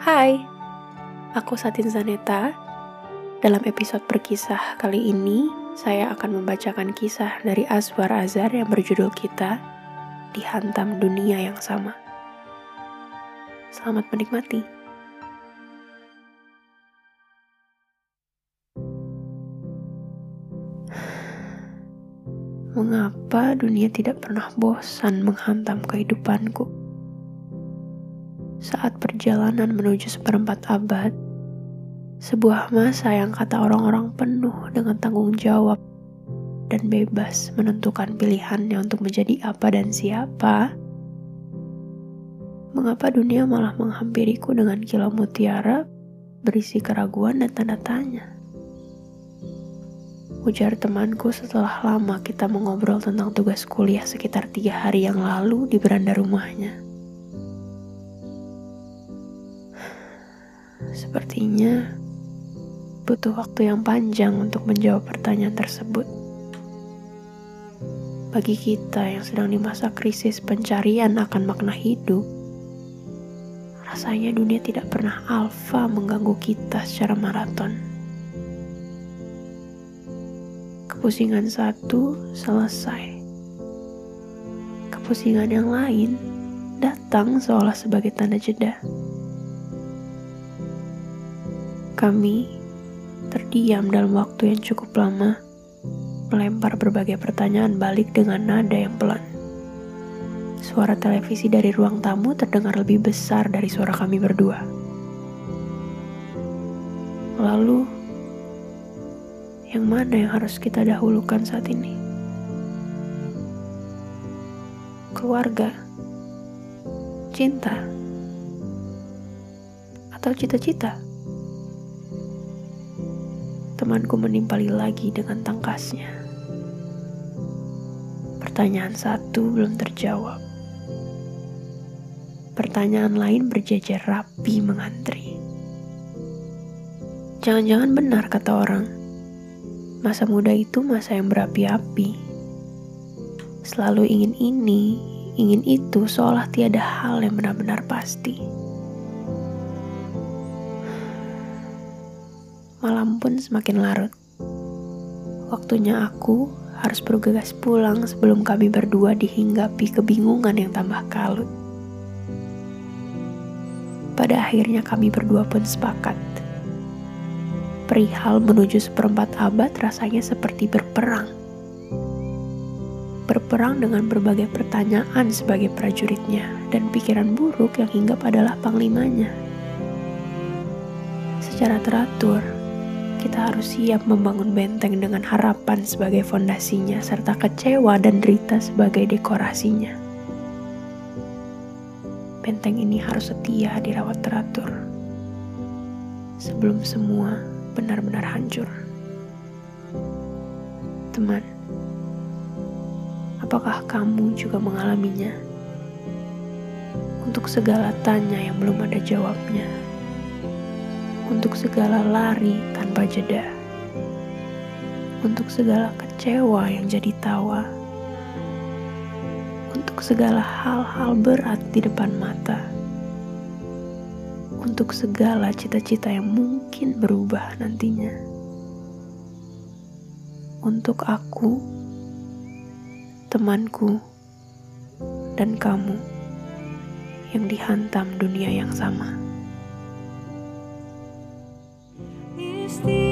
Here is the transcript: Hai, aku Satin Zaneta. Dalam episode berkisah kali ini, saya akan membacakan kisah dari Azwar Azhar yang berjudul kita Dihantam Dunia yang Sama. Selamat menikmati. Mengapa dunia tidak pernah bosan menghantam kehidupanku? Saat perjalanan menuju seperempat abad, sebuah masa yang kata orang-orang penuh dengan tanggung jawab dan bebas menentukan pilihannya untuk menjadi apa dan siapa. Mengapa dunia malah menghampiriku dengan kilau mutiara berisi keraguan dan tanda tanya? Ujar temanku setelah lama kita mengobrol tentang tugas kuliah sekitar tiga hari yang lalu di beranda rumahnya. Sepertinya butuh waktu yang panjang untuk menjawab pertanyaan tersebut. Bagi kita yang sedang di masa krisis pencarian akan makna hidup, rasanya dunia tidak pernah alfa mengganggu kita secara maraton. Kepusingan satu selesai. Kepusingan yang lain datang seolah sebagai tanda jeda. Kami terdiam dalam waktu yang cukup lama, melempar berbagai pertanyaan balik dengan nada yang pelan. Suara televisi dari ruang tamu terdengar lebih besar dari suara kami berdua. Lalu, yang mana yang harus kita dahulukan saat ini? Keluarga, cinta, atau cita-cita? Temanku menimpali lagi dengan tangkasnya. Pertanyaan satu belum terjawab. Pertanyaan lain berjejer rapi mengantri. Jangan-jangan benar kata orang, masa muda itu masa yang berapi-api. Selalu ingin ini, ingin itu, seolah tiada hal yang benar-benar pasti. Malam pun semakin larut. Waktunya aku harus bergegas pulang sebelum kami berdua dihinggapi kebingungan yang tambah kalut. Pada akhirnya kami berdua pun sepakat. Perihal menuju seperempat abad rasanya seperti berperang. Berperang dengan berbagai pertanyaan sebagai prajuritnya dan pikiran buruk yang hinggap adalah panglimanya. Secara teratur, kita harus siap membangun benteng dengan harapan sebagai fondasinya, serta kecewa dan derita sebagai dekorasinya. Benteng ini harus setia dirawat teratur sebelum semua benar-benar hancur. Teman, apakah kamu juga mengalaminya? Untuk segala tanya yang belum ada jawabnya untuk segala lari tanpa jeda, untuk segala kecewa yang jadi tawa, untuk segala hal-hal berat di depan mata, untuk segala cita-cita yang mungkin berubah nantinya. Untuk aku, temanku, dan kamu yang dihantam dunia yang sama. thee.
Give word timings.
Hai, 0.00 0.40
aku 1.36 1.60
Satin 1.60 1.84
Zaneta. 1.92 2.56
Dalam 3.44 3.60
episode 3.68 4.00
berkisah 4.08 4.80
kali 4.80 5.12
ini, 5.12 5.44
saya 5.76 6.08
akan 6.16 6.40
membacakan 6.40 6.96
kisah 6.96 7.36
dari 7.44 7.68
Azwar 7.68 8.08
Azhar 8.08 8.48
yang 8.48 8.72
berjudul 8.72 9.12
kita 9.12 9.60
Dihantam 10.32 11.04
Dunia 11.04 11.52
yang 11.52 11.60
Sama. 11.60 11.92
Selamat 13.68 14.08
menikmati. 14.08 14.64
Mengapa 22.72 23.52
dunia 23.52 23.92
tidak 23.92 24.24
pernah 24.24 24.48
bosan 24.56 25.20
menghantam 25.28 25.84
kehidupanku? 25.84 26.79
Saat 28.60 29.00
perjalanan 29.00 29.72
menuju 29.72 30.20
seperempat 30.20 30.68
abad, 30.68 31.16
sebuah 32.20 32.68
masa 32.76 33.16
yang 33.16 33.32
kata 33.32 33.56
orang-orang 33.56 34.12
penuh 34.12 34.52
dengan 34.76 35.00
tanggung 35.00 35.32
jawab 35.32 35.80
dan 36.68 36.92
bebas 36.92 37.56
menentukan 37.56 38.20
pilihannya 38.20 38.76
untuk 38.76 39.00
menjadi 39.00 39.40
apa 39.48 39.72
dan 39.72 39.88
siapa. 39.88 40.76
Mengapa 42.76 43.08
dunia 43.08 43.48
malah 43.48 43.72
menghampiriku 43.80 44.52
dengan 44.52 44.84
kilau 44.84 45.08
mutiara 45.08 45.88
berisi 46.44 46.84
keraguan 46.84 47.40
dan 47.40 47.56
tanda 47.56 47.80
tanya? 47.80 48.28
Ujar 50.44 50.76
temanku 50.76 51.32
setelah 51.32 51.80
lama 51.80 52.20
kita 52.20 52.44
mengobrol 52.44 53.00
tentang 53.00 53.32
tugas 53.32 53.64
kuliah 53.64 54.04
sekitar 54.04 54.52
tiga 54.52 54.76
hari 54.84 55.08
yang 55.08 55.16
lalu 55.16 55.64
di 55.64 55.80
beranda 55.80 56.12
rumahnya. 56.12 56.89
Sepertinya 60.90 61.94
butuh 63.06 63.34
waktu 63.34 63.70
yang 63.70 63.82
panjang 63.82 64.34
untuk 64.38 64.66
menjawab 64.66 65.06
pertanyaan 65.06 65.54
tersebut. 65.54 66.06
Bagi 68.30 68.54
kita 68.54 69.18
yang 69.18 69.26
sedang 69.26 69.50
di 69.50 69.58
masa 69.58 69.90
krisis 69.90 70.38
pencarian 70.38 71.18
akan 71.18 71.42
makna 71.50 71.74
hidup, 71.74 72.22
rasanya 73.90 74.30
dunia 74.30 74.62
tidak 74.62 74.86
pernah 74.86 75.18
alfa 75.26 75.90
mengganggu 75.90 76.38
kita 76.38 76.86
secara 76.86 77.18
maraton. 77.18 77.74
Kepusingan 80.86 81.50
satu 81.50 82.14
selesai. 82.30 83.18
Kepusingan 84.94 85.50
yang 85.50 85.66
lain 85.66 86.14
datang 86.78 87.42
seolah 87.42 87.74
sebagai 87.74 88.14
tanda 88.14 88.38
jeda. 88.38 88.78
Kami 92.00 92.48
terdiam 93.28 93.92
dalam 93.92 94.16
waktu 94.16 94.56
yang 94.56 94.60
cukup 94.64 94.96
lama, 94.96 95.36
melempar 96.32 96.80
berbagai 96.80 97.20
pertanyaan 97.20 97.76
balik 97.76 98.16
dengan 98.16 98.40
nada 98.40 98.72
yang 98.72 98.96
pelan. 98.96 99.20
Suara 100.64 100.96
televisi 100.96 101.52
dari 101.52 101.68
ruang 101.68 102.00
tamu 102.00 102.32
terdengar 102.32 102.72
lebih 102.80 103.04
besar 103.04 103.52
dari 103.52 103.68
suara 103.68 103.92
kami 103.92 104.16
berdua. 104.16 104.64
Lalu, 107.36 107.84
yang 109.68 109.84
mana 109.84 110.24
yang 110.24 110.32
harus 110.40 110.56
kita 110.56 110.80
dahulukan 110.80 111.44
saat 111.44 111.68
ini? 111.68 112.00
Keluarga, 115.12 115.68
cinta, 117.36 117.76
atau 120.16 120.32
cita-cita? 120.32 121.09
Temanku 123.80 124.20
menimpali 124.20 124.68
lagi 124.68 125.08
dengan 125.08 125.40
tangkasnya. 125.40 126.04
Pertanyaan 128.44 128.92
satu 128.92 129.56
belum 129.56 129.80
terjawab. 129.80 130.36
Pertanyaan 132.52 133.16
lain 133.16 133.48
berjejer 133.48 134.04
rapi 134.04 134.60
mengantri. 134.60 135.40
Jangan-jangan 137.40 137.90
benar 137.96 138.28
kata 138.28 138.52
orang, 138.52 138.84
masa 140.04 140.28
muda 140.28 140.52
itu 140.52 140.84
masa 140.84 141.16
yang 141.16 141.32
berapi-api. 141.32 142.20
Selalu 143.64 144.04
ingin 144.12 144.36
ini, 144.36 145.00
ingin 145.40 145.64
itu, 145.64 146.04
seolah 146.04 146.52
tiada 146.52 146.84
hal 146.84 147.24
yang 147.24 147.32
benar-benar 147.32 147.80
pasti. 147.88 148.36
Malam 152.80 153.20
pun 153.20 153.36
semakin 153.36 153.76
larut. 153.84 154.12
Waktunya 155.52 156.00
aku 156.00 156.48
harus 156.80 157.04
bergegas 157.04 157.52
pulang 157.52 158.08
sebelum 158.08 158.40
kami 158.40 158.72
berdua 158.72 159.12
dihinggapi 159.12 159.92
kebingungan 159.92 160.56
yang 160.56 160.72
tambah 160.72 161.04
kalut. 161.12 161.44
Pada 164.16 164.40
akhirnya 164.40 164.80
kami 164.80 165.12
berdua 165.12 165.44
pun 165.44 165.60
sepakat. 165.60 166.16
Perihal 167.84 168.40
menuju 168.40 168.80
seperempat 168.80 169.36
abad 169.36 169.76
rasanya 169.76 170.24
seperti 170.24 170.64
berperang. 170.64 171.28
Berperang 173.28 173.84
dengan 173.84 174.08
berbagai 174.08 174.48
pertanyaan 174.56 175.28
sebagai 175.28 175.68
prajuritnya 175.76 176.48
dan 176.72 176.88
pikiran 176.88 177.36
buruk 177.36 177.76
yang 177.76 177.92
hinggap 177.92 178.24
adalah 178.24 178.56
panglimanya. 178.64 179.28
Secara 181.44 181.76
teratur, 181.84 182.59
kita 183.20 183.52
harus 183.52 183.76
siap 183.76 184.08
membangun 184.08 184.56
benteng 184.56 184.96
dengan 184.96 185.20
harapan 185.20 185.84
sebagai 185.84 186.24
fondasinya, 186.24 187.04
serta 187.04 187.36
kecewa 187.36 188.00
dan 188.00 188.24
derita 188.24 188.56
sebagai 188.56 189.04
dekorasinya. 189.04 189.92
Benteng 192.40 192.80
ini 192.80 192.96
harus 192.96 193.28
setia 193.28 193.76
dirawat 193.84 194.24
teratur 194.24 194.72
sebelum 196.40 196.80
semua 196.80 197.36
benar-benar 197.76 198.24
hancur. 198.24 198.64
Teman, 201.12 201.44
apakah 203.44 203.84
kamu 203.84 204.32
juga 204.32 204.56
mengalaminya? 204.56 205.36
Untuk 207.28 207.52
segala 207.52 207.92
tanya 208.00 208.40
yang 208.40 208.56
belum 208.56 208.80
ada 208.80 208.96
jawabnya 209.04 209.89
untuk 211.30 211.54
segala 211.54 212.02
lari 212.02 212.58
tanpa 212.74 213.06
jeda, 213.06 213.46
untuk 215.22 215.46
segala 215.46 215.94
kecewa 215.94 216.66
yang 216.66 216.90
jadi 216.90 217.14
tawa, 217.22 217.62
untuk 219.70 220.02
segala 220.02 220.42
hal-hal 220.42 221.14
berat 221.14 221.62
di 221.70 221.86
depan 221.86 222.10
mata, 222.18 222.58
untuk 224.58 224.90
segala 224.90 225.54
cita-cita 225.54 226.10
yang 226.10 226.26
mungkin 226.26 226.98
berubah 226.98 227.54
nantinya. 227.62 228.10
Untuk 230.60 231.08
aku, 231.08 231.56
temanku, 233.32 233.96
dan 235.38 235.56
kamu 235.56 235.96
yang 237.32 237.48
dihantam 237.48 238.18
dunia 238.20 238.52
yang 238.52 238.68
sama. 238.74 239.29
thee. 242.82 243.09